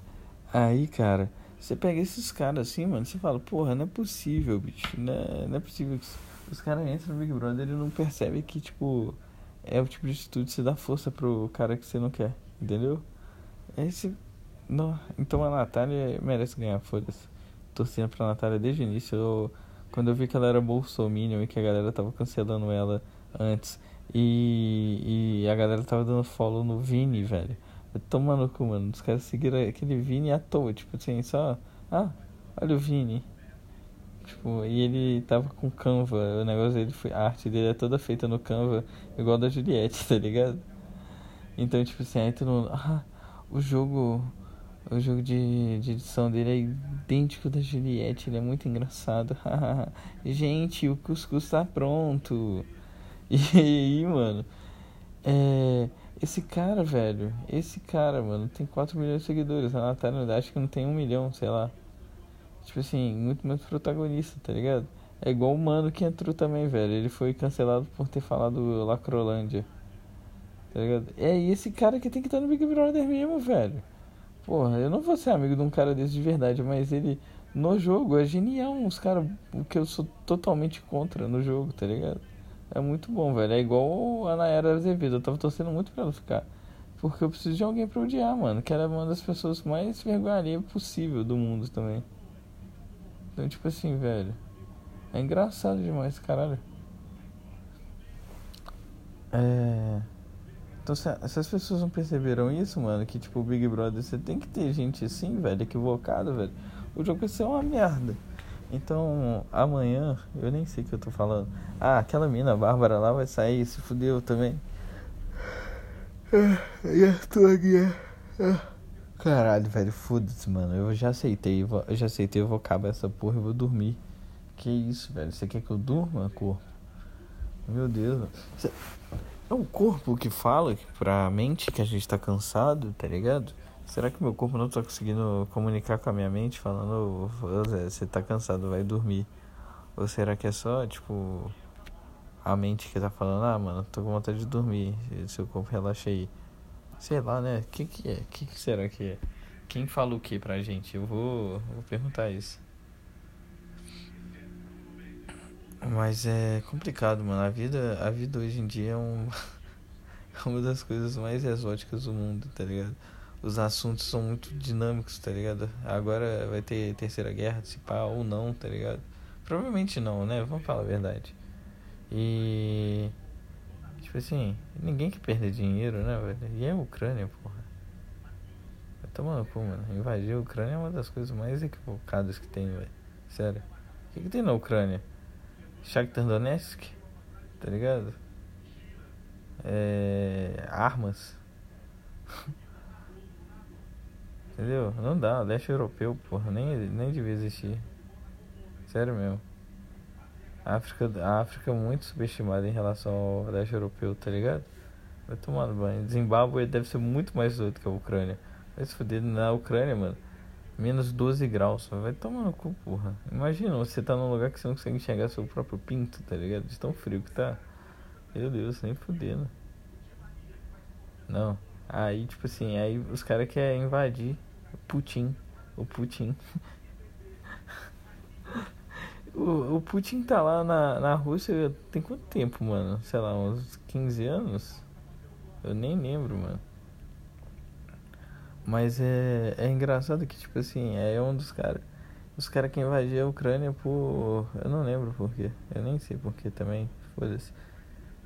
[0.52, 4.88] aí, cara, você pega esses caras assim, mano, você fala, porra, não é possível, bicho.
[4.98, 6.06] Não é, não é possível que
[6.50, 9.14] os caras entram no Big Brother e não percebem que, tipo,
[9.62, 12.34] é o tipo de atitude que você dá força pro cara que você não quer,
[12.60, 13.02] entendeu?
[13.76, 14.16] Esse.
[14.68, 14.98] Não.
[15.18, 17.28] Então a Natália merece ganhar, foda-se.
[17.74, 19.16] Torcendo pra Natália desde o início.
[19.16, 19.52] Eu,
[19.92, 23.02] quando eu vi que ela era bolsominion e que a galera tava cancelando ela
[23.38, 23.78] antes.
[24.12, 27.56] E, e a galera tava dando follow no Vini, velho.
[28.08, 28.90] Tomando cu, mano.
[28.92, 31.58] Os caras seguiram aquele Vini à toa, tipo assim, só.
[31.90, 32.10] Ah,
[32.60, 33.24] olha o Vini.
[34.24, 37.12] Tipo, e ele tava com Canva, o negócio dele foi.
[37.12, 38.84] A arte dele é toda feita no Canva,
[39.18, 40.60] igual da Juliette, tá ligado?
[41.58, 42.70] Então, tipo assim, aí todo mundo.
[42.72, 43.02] Ah,
[43.50, 44.22] o jogo.
[44.90, 49.36] O jogo de, de edição dele é idêntico da Juliette, ele é muito engraçado.
[50.24, 52.64] Gente, o cuscuz tá pronto.
[53.30, 54.44] E aí, mano.
[55.22, 55.88] É.
[56.22, 57.32] Esse cara, velho.
[57.48, 59.74] Esse cara, mano, tem 4 milhões de seguidores.
[59.74, 61.70] A Natália acho que não tem um milhão, sei lá.
[62.64, 64.86] Tipo assim, muito mais protagonista, tá ligado?
[65.22, 66.92] É igual o mano que entrou também, velho.
[66.92, 69.64] Ele foi cancelado por ter falado Lacrolândia.
[70.72, 71.06] Tá ligado?
[71.16, 73.82] É esse cara que tem que estar no Big Brother mesmo, velho.
[74.44, 77.18] Porra, eu não vou ser amigo de um cara desse de verdade, mas ele
[77.54, 78.76] no jogo é genial.
[78.84, 79.26] Os caras
[79.68, 82.20] que eu sou totalmente contra no jogo, tá ligado?
[82.72, 83.52] É muito bom, velho.
[83.52, 85.16] É igual a Nayara Azevedo.
[85.16, 86.44] Eu tava torcendo muito pra ela ficar.
[87.00, 88.62] Porque eu preciso de alguém pra odiar, mano.
[88.62, 92.02] Que ela é uma das pessoas mais vergonharia possível do mundo também.
[93.32, 94.34] Então, tipo assim, velho.
[95.12, 96.58] É engraçado demais, caralho.
[99.32, 100.00] É.
[100.82, 104.18] Então, se, se, as pessoas não perceberam isso, mano, que tipo, o Big Brother você
[104.18, 106.52] tem que ter gente assim, velho, equivocada, velho.
[106.94, 108.16] O jogo vai ser uma merda.
[108.72, 111.48] Então, amanhã, eu nem sei o que eu tô falando.
[111.80, 114.60] Ah, aquela mina, a Bárbara lá, vai sair, se fudeu também.
[116.84, 117.92] E a tua guia.
[119.18, 120.74] Caralho, velho, foda-se, mano.
[120.74, 123.98] Eu já aceitei, eu já aceitei, eu vou acabar essa porra e vou dormir.
[124.56, 125.32] Que isso, velho?
[125.32, 126.62] Você quer que eu durma, corpo?
[127.66, 128.28] Meu Deus.
[129.50, 133.52] É o corpo que fala pra mente que a gente tá cansado, tá ligado?
[133.90, 137.28] Será que meu corpo não tá conseguindo comunicar com a minha mente, falando,
[137.82, 139.26] você tá cansado, vai dormir?
[139.96, 141.50] Ou será que é só, tipo,
[142.44, 144.94] a mente que tá falando, ah, mano, tô com vontade de dormir,
[145.26, 146.30] seu corpo relaxa aí.
[147.00, 147.64] Sei lá, né?
[147.66, 148.14] O que que é?
[148.20, 149.18] O que, que será que é?
[149.66, 150.94] Quem fala o que pra gente?
[150.94, 152.60] Eu vou, vou perguntar isso.
[155.84, 157.42] Mas é complicado, mano.
[157.42, 159.26] A vida, a vida hoje em dia é um,
[160.46, 162.94] uma das coisas mais exóticas do mundo, tá ligado?
[163.42, 165.70] Os assuntos são muito dinâmicos, tá ligado?
[165.84, 169.00] Agora vai ter terceira guerra, se pá, ou não, tá ligado?
[169.44, 170.44] Provavelmente não, né?
[170.44, 171.34] Vamos falar a verdade.
[172.12, 173.10] E.
[174.02, 176.54] Tipo assim, ninguém quer perder dinheiro, né, velho?
[176.54, 177.64] E é a Ucrânia, porra.
[179.02, 179.84] Vai tomar no cu, mano.
[179.96, 182.90] Invadir a Ucrânia é uma das coisas mais equivocadas que tem, velho.
[183.28, 183.62] Sério.
[184.10, 185.00] O que, que tem na Ucrânia?
[185.82, 186.82] Shakhtar Donetsk?
[187.58, 188.12] Tá ligado?
[189.64, 190.66] É...
[190.68, 191.36] Armas.
[194.52, 194.92] Entendeu?
[194.98, 197.78] Não dá, leste europeu, porra, nem, nem devia existir.
[198.86, 199.40] Sério mesmo.
[200.64, 204.62] A África, a África é muito subestimada em relação ao leste europeu, tá ligado?
[205.26, 206.06] Vai tomar banho.
[206.08, 208.38] Zimbábue deve ser muito mais doido que a Ucrânia.
[208.76, 210.16] Vai se fuder na Ucrânia, mano.
[210.76, 211.88] Menos 12 graus.
[211.88, 213.14] Vai tomar no cu, porra.
[213.30, 216.64] Imagina, você tá num lugar que você não consegue enxergar seu próprio pinto, tá ligado?
[216.64, 217.56] De tão frio que tá.
[218.34, 219.48] Meu Deus, nem fudendo.
[221.28, 221.56] Não.
[221.92, 224.36] Aí, tipo assim, aí os caras querem invadir
[224.90, 225.34] Putin.
[225.76, 226.34] O Putin.
[229.34, 233.00] o, o Putin tá lá na, na Rússia tem quanto tempo, mano?
[233.02, 234.82] Sei lá, uns 15 anos?
[235.62, 236.60] Eu nem lembro, mano.
[238.66, 241.82] Mas é, é engraçado que, tipo assim, é um dos caras.
[242.36, 244.48] Os caras que invadiram a Ucrânia por.
[244.64, 245.50] Eu não lembro por quê.
[245.74, 246.88] Eu nem sei por quê também.
[247.14, 247.52] Foda-se.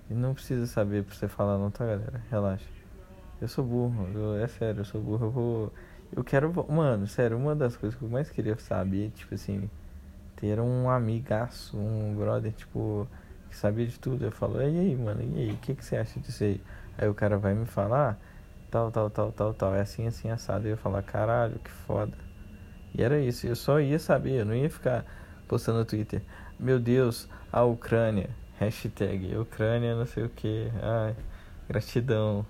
[0.08, 2.22] Não precisa saber pra você falar, não, tá, galera?
[2.30, 2.83] Relaxa.
[3.40, 4.08] Eu sou burro.
[4.14, 5.26] Eu, é sério, eu sou burro.
[5.26, 5.72] Eu vou.
[6.14, 6.52] Eu quero.
[6.70, 9.68] Mano, sério, uma das coisas que eu mais queria saber, tipo assim,
[10.36, 13.08] ter um amigaço, um brother, tipo,
[13.50, 14.24] que sabia de tudo.
[14.24, 16.60] Eu falo, e aí, mano, e aí, o que, que você acha disso aí?
[16.98, 18.18] Aí o cara vai me falar,
[18.70, 19.74] tal, tal, tal, tal, tal.
[19.74, 20.66] É assim, assim, assado.
[20.66, 22.16] Eu ia falar, caralho, que foda.
[22.94, 23.46] E era isso.
[23.46, 25.04] Eu só ia saber, eu não ia ficar
[25.48, 26.22] postando no Twitter.
[26.58, 28.30] Meu Deus, a Ucrânia.
[28.58, 30.70] Hashtag Ucrânia não sei o que.
[30.80, 31.16] Ai,
[31.68, 32.46] gratidão.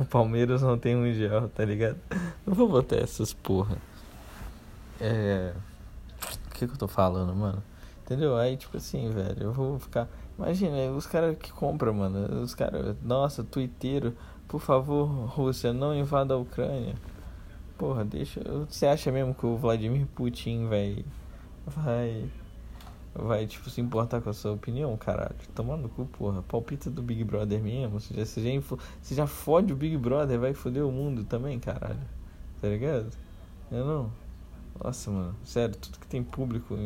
[0.00, 1.98] O Palmeiras não tem mundial, tá ligado?
[2.46, 3.76] Não vou botar essas porra.
[4.98, 5.52] É.
[6.46, 7.62] O que, que eu tô falando, mano?
[8.02, 8.34] Entendeu?
[8.34, 10.08] Aí, tipo assim, velho, eu vou ficar.
[10.38, 12.40] Imagina, os caras que compram, mano.
[12.40, 12.96] Os caras.
[13.02, 14.16] Nossa, twitteiro.
[14.48, 16.94] Por favor, Rússia, não invada a Ucrânia.
[17.76, 18.40] Porra, deixa.
[18.70, 21.04] Você acha mesmo que o Vladimir Putin vai.
[21.66, 22.24] Vai.
[23.14, 25.34] Vai, tipo, se importar com a sua opinião, caralho?
[25.54, 26.42] Tomando cu, porra.
[26.42, 27.98] Palpita do Big Brother mesmo.
[27.98, 31.24] Você já, você, já info, você já fode o Big Brother, vai foder o mundo
[31.24, 32.00] também, caralho.
[32.60, 33.10] Tá ligado?
[33.70, 34.12] Eu não.
[34.82, 35.34] Nossa, mano.
[35.44, 36.76] Sério, tudo que tem público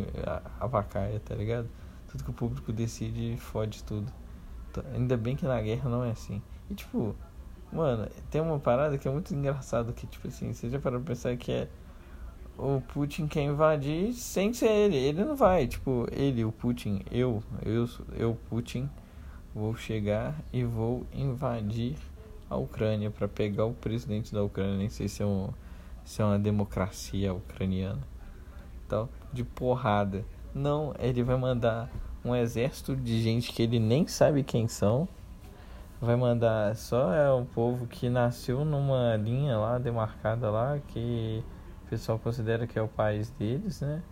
[0.58, 1.68] avacaia, tá ligado?
[2.08, 4.10] Tudo que o público decide fode tudo.
[4.94, 6.42] Ainda bem que na guerra não é assim.
[6.70, 7.14] E tipo,
[7.72, 11.14] mano, tem uma parada que é muito engraçado que, tipo assim, você já parou pra
[11.14, 11.68] pensar que é
[12.56, 14.96] o Putin quer invadir sem ser ele.
[14.96, 18.88] Ele não vai, tipo, ele, o Putin, eu, eu, eu, Putin,
[19.54, 21.96] vou chegar e vou invadir
[22.48, 24.76] a Ucrânia para pegar o presidente da Ucrânia.
[24.76, 25.48] Nem sei se é, um,
[26.04, 28.02] se é uma democracia ucraniana,
[28.88, 30.24] tal, de porrada.
[30.54, 31.90] Não, ele vai mandar
[32.24, 35.08] um exército de gente que ele nem sabe quem são.
[36.00, 41.53] Vai mandar só é um povo que nasceu numa linha lá demarcada lá que o
[41.94, 44.02] pessoal considera que é o país deles, né?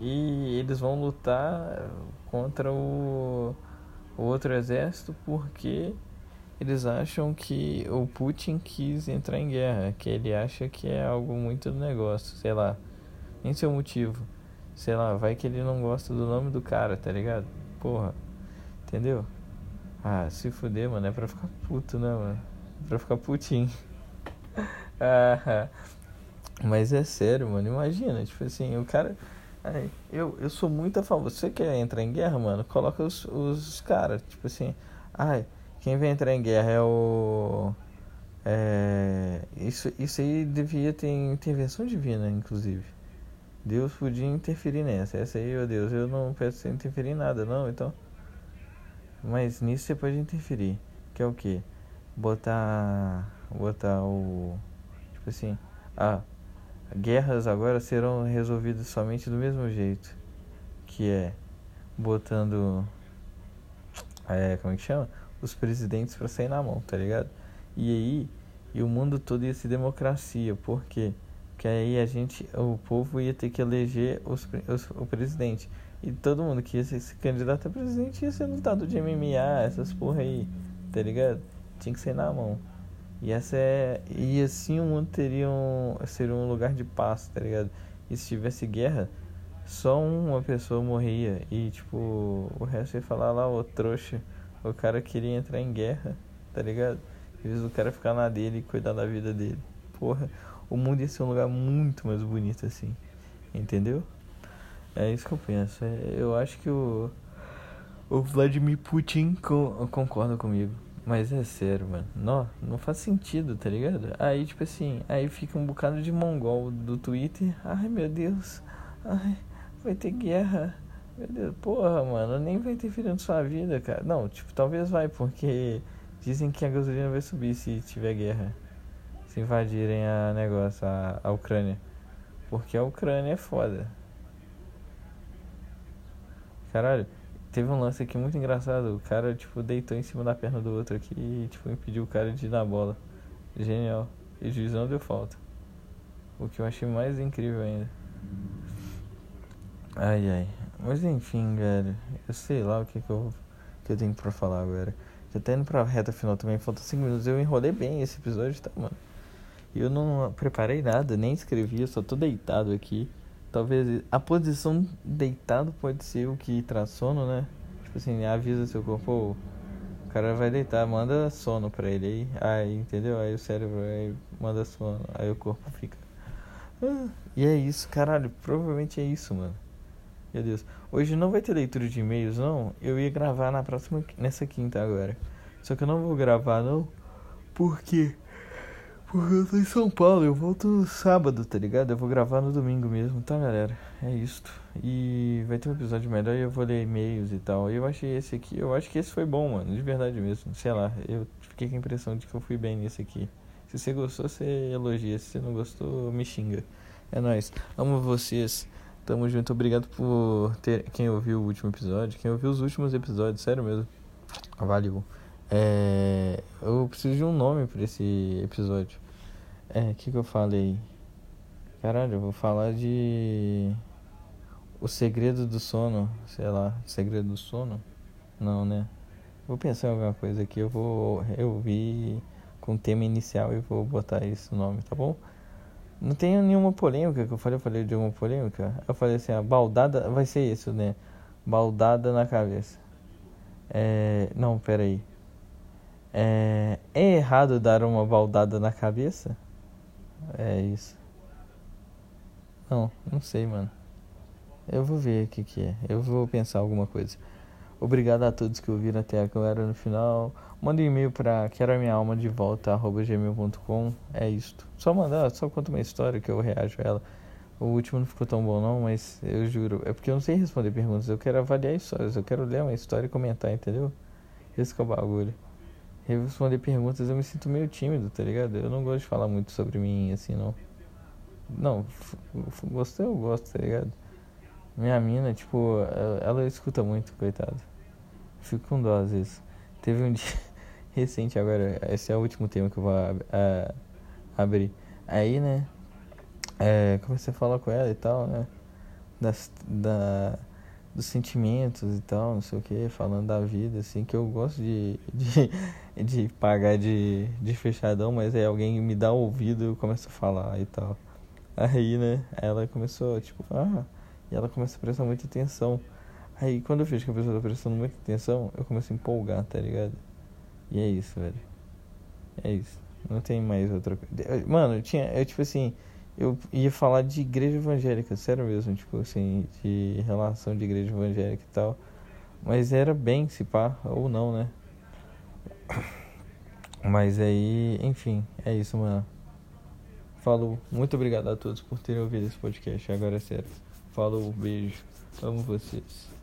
[0.00, 1.88] E eles vão lutar
[2.26, 3.54] contra o,
[4.16, 5.94] o outro exército porque
[6.60, 11.32] eles acham que o Putin quis entrar em guerra, que ele acha que é algo
[11.34, 12.76] muito do negócio, sei lá.
[13.44, 14.26] Nem seu motivo.
[14.74, 17.46] Sei lá, vai que ele não gosta do nome do cara, tá ligado?
[17.78, 18.12] Porra.
[18.88, 19.24] Entendeu?
[20.02, 22.40] Ah, se fuder, mano, é pra ficar puto, né, mano?
[22.84, 23.70] É pra ficar putinho.
[24.98, 25.68] ah,
[26.62, 27.68] mas é sério, mano.
[27.68, 29.16] Imagina, tipo assim, o cara.
[29.62, 31.30] Ai, eu, eu sou muito a favor.
[31.30, 32.64] Você quer entrar em guerra, mano?
[32.64, 34.22] Coloca os, os caras.
[34.28, 34.74] Tipo assim,
[35.14, 35.46] ai,
[35.80, 37.74] quem vai entrar em guerra é o.
[38.44, 42.84] É, isso, isso aí devia ter intervenção divina, inclusive.
[43.64, 45.18] Deus podia interferir nessa.
[45.18, 47.92] Essa aí, meu Deus, eu não peço você interferir em nada, não, então.
[49.22, 50.78] Mas nisso você pode interferir.
[51.14, 51.62] Que é o que?
[52.16, 53.30] Botar.
[53.50, 54.58] Botar o.
[55.12, 55.58] Tipo assim.
[55.96, 56.20] Ah,
[56.96, 60.14] guerras agora serão resolvidas somente do mesmo jeito,
[60.86, 61.32] que é
[61.96, 62.86] botando
[64.28, 65.08] é, como é que chama?
[65.42, 67.28] Os presidentes para sair na mão, tá ligado?
[67.76, 68.28] E aí,
[68.72, 71.12] e o mundo todo ia ser democracia, por quê?
[71.64, 75.68] Aí a gente, o povo ia ter que eleger os, os, o presidente.
[76.02, 79.92] E todo mundo que ia ser candidato a presidente ia ser lutado de MMA, essas
[79.92, 80.48] porra aí,
[80.90, 81.40] tá ligado?
[81.78, 82.58] Tinha que ser na mão.
[83.22, 84.00] E essa é.
[84.10, 85.96] E assim o mundo teria um.
[86.06, 87.70] seria um lugar de paz, tá ligado?
[88.10, 89.08] E se tivesse guerra,
[89.66, 91.42] só uma pessoa morria.
[91.50, 94.20] E tipo, o resto ia falar lá, o trouxa.
[94.64, 96.16] O cara queria entrar em guerra,
[96.52, 96.98] tá ligado?
[97.36, 99.58] Às vezes o cara ficar na dele e cuidar da vida dele.
[99.98, 100.28] Porra,
[100.68, 102.94] o mundo ia ser um lugar muito mais bonito assim.
[103.54, 104.02] Entendeu?
[104.94, 105.84] É isso que eu penso.
[105.84, 107.10] É, eu acho que o.
[108.08, 109.36] O Vladimir Putin
[109.92, 110.72] concorda comigo.
[111.04, 112.06] Mas é sério, mano.
[112.14, 114.14] Não, não faz sentido, tá ligado?
[114.18, 117.54] Aí, tipo assim, aí fica um bocado de mongol do Twitter.
[117.64, 118.62] Ai, meu Deus.
[119.04, 119.36] Ai,
[119.82, 120.74] vai ter guerra.
[121.16, 124.02] Meu Deus, porra, mano, nem vai interferir na sua vida, cara.
[124.04, 125.80] Não, tipo, talvez vai, porque
[126.20, 128.54] dizem que a gasolina vai subir se tiver guerra.
[129.26, 131.78] Se invadirem a negócio, a, a Ucrânia.
[132.48, 133.86] Porque a Ucrânia é foda.
[136.72, 137.06] Caralho.
[137.52, 138.96] Teve um lance aqui muito engraçado.
[138.96, 142.06] O cara, tipo, deitou em cima da perna do outro aqui e, tipo, impediu o
[142.06, 142.96] cara de ir na bola.
[143.58, 144.08] Genial.
[144.40, 145.36] E o juiz não deu falta.
[146.38, 147.90] O que eu achei mais incrível ainda.
[149.96, 150.48] Ai, ai.
[150.78, 151.96] Mas enfim, velho.
[152.26, 153.30] Eu sei lá o que, que, eu,
[153.84, 154.94] que eu tenho pra falar agora.
[155.34, 156.58] Já tá indo pra reta final também.
[156.58, 157.26] Faltam 5 minutos.
[157.26, 158.96] Eu enrolei bem esse episódio, tá, mano?
[159.74, 161.80] Eu não preparei nada, nem escrevi.
[161.80, 163.08] Eu só tô deitado aqui.
[163.52, 167.46] Talvez a posição deitado pode ser o que traz sono, né?
[167.84, 169.36] Tipo assim, avisa seu corpo,
[170.06, 173.18] o cara vai deitar, manda sono pra ele aí, aí, entendeu?
[173.18, 175.98] Aí o cérebro aí manda sono, aí o corpo fica.
[176.82, 179.54] Ah, e é isso, caralho, provavelmente é isso, mano.
[180.32, 180.64] Meu Deus.
[180.92, 182.72] Hoje não vai ter leitura de e-mails, não.
[182.80, 185.16] Eu ia gravar na próxima, nessa quinta agora.
[185.60, 186.86] Só que eu não vou gravar, não.
[187.52, 188.14] Por quê?
[189.10, 191.90] Porque eu tô em São Paulo, eu volto sábado, tá ligado?
[191.90, 193.76] Eu vou gravar no domingo mesmo, tá, galera?
[194.00, 194.52] É isto.
[194.84, 197.68] E vai ter um episódio melhor e eu vou ler e-mails e tal.
[197.68, 200.54] Eu achei esse aqui, eu acho que esse foi bom, mano, de verdade mesmo.
[200.54, 203.28] Sei lá, eu fiquei com a impressão de que eu fui bem nesse aqui.
[203.66, 205.18] Se você gostou, você elogia.
[205.18, 206.62] Se você não gostou, me xinga.
[207.10, 207.52] É nóis.
[207.76, 208.68] Amo vocês.
[209.04, 209.52] Tamo junto.
[209.52, 212.16] Obrigado por ter quem ouviu o último episódio.
[212.16, 213.88] Quem ouviu os últimos episódios, sério mesmo.
[214.56, 215.02] Valeu.
[215.50, 218.99] É, eu preciso de um nome pra esse episódio.
[219.72, 220.76] É, o que, que eu falei?
[221.80, 223.72] Caralho, eu vou falar de.
[224.80, 226.10] O segredo do sono.
[226.26, 226.74] Sei lá.
[226.84, 227.80] Segredo do sono?
[228.38, 228.86] Não, né?
[229.46, 230.58] Vou pensar em alguma coisa aqui.
[230.58, 231.24] Eu vou.
[231.38, 232.20] Eu vi
[232.60, 235.14] com o tema inicial e vou botar esse nome, tá bom?
[236.00, 237.56] Não tem nenhuma polêmica que eu falei.
[237.56, 238.74] Eu falei de alguma polêmica.
[238.88, 240.10] Eu falei assim: a baldada.
[240.10, 240.96] Vai ser isso, né?
[241.46, 242.76] Baldada na cabeça.
[243.70, 244.30] É.
[244.34, 245.00] Não, peraí.
[246.12, 249.36] É, é errado dar uma baldada na cabeça?
[250.38, 250.96] É isso.
[252.68, 253.70] Não, não sei, mano.
[254.70, 255.74] Eu vou ver o que, que é.
[255.88, 257.16] Eu vou pensar alguma coisa.
[257.80, 260.32] Obrigado a todos que ouviram até agora no final.
[260.62, 263.92] Manda um e-mail para quero a minha alma de volta gmail.com.
[264.14, 264.68] É isto.
[264.76, 267.02] Só mandar, só conta uma história que eu reajo a ela.
[267.58, 269.82] O último não ficou tão bom não, mas eu juro.
[269.84, 271.08] É porque eu não sei responder perguntas.
[271.08, 272.16] Eu quero avaliar histórias.
[272.16, 273.92] Eu quero ler uma história e comentar, entendeu?
[274.56, 275.34] Esse é o bagulho
[276.06, 278.56] responder perguntas eu me sinto meio tímido, tá ligado?
[278.56, 280.54] Eu não gosto de falar muito sobre mim assim, não.
[281.48, 281.84] Não,
[282.64, 283.92] gostei, eu gosto, tá ligado?
[284.76, 287.56] Minha mina, tipo, ela, ela escuta muito, coitado.
[288.40, 289.42] Fico com dó às vezes.
[289.82, 290.38] Teve um dia
[290.92, 293.74] recente agora, esse é o último tema que eu vou a,
[294.36, 294.72] abrir.
[295.06, 295.66] Aí, né,
[296.58, 298.46] é, comecei a falar com ela e tal, né,
[299.20, 300.38] das, da
[300.94, 304.60] dos sentimentos e tal, não sei o que, falando da vida, assim, que eu gosto
[304.60, 305.50] de, de,
[306.04, 310.08] de pagar de, de fechadão, mas aí alguém me dá o ouvido e eu começo
[310.08, 310.96] a falar e tal.
[311.56, 313.84] Aí, né, ela começou, tipo, ah,
[314.30, 315.80] e ela começa a prestar muita atenção.
[316.40, 319.44] Aí, quando eu vejo que a pessoa tá prestando muita atenção, eu começo a empolgar,
[319.44, 319.92] tá ligado?
[320.70, 321.34] E é isso, velho.
[322.42, 322.78] É isso.
[323.08, 324.46] Não tem mais outra coisa.
[324.46, 325.74] Mano, eu tinha, eu tipo assim,
[326.16, 331.42] eu ia falar de igreja evangélica, sério mesmo, tipo assim, de relação de igreja evangélica
[331.42, 331.76] e tal.
[332.42, 334.48] Mas era bem, se pá, ou não, né?
[336.82, 339.04] Mas aí, enfim, é isso, mano.
[340.22, 340.58] Falou.
[340.70, 342.92] Muito obrigado a todos por terem ouvido esse podcast.
[342.92, 343.44] Agora é sério.
[343.92, 344.82] Falou, beijo.
[345.22, 346.19] Amo vocês.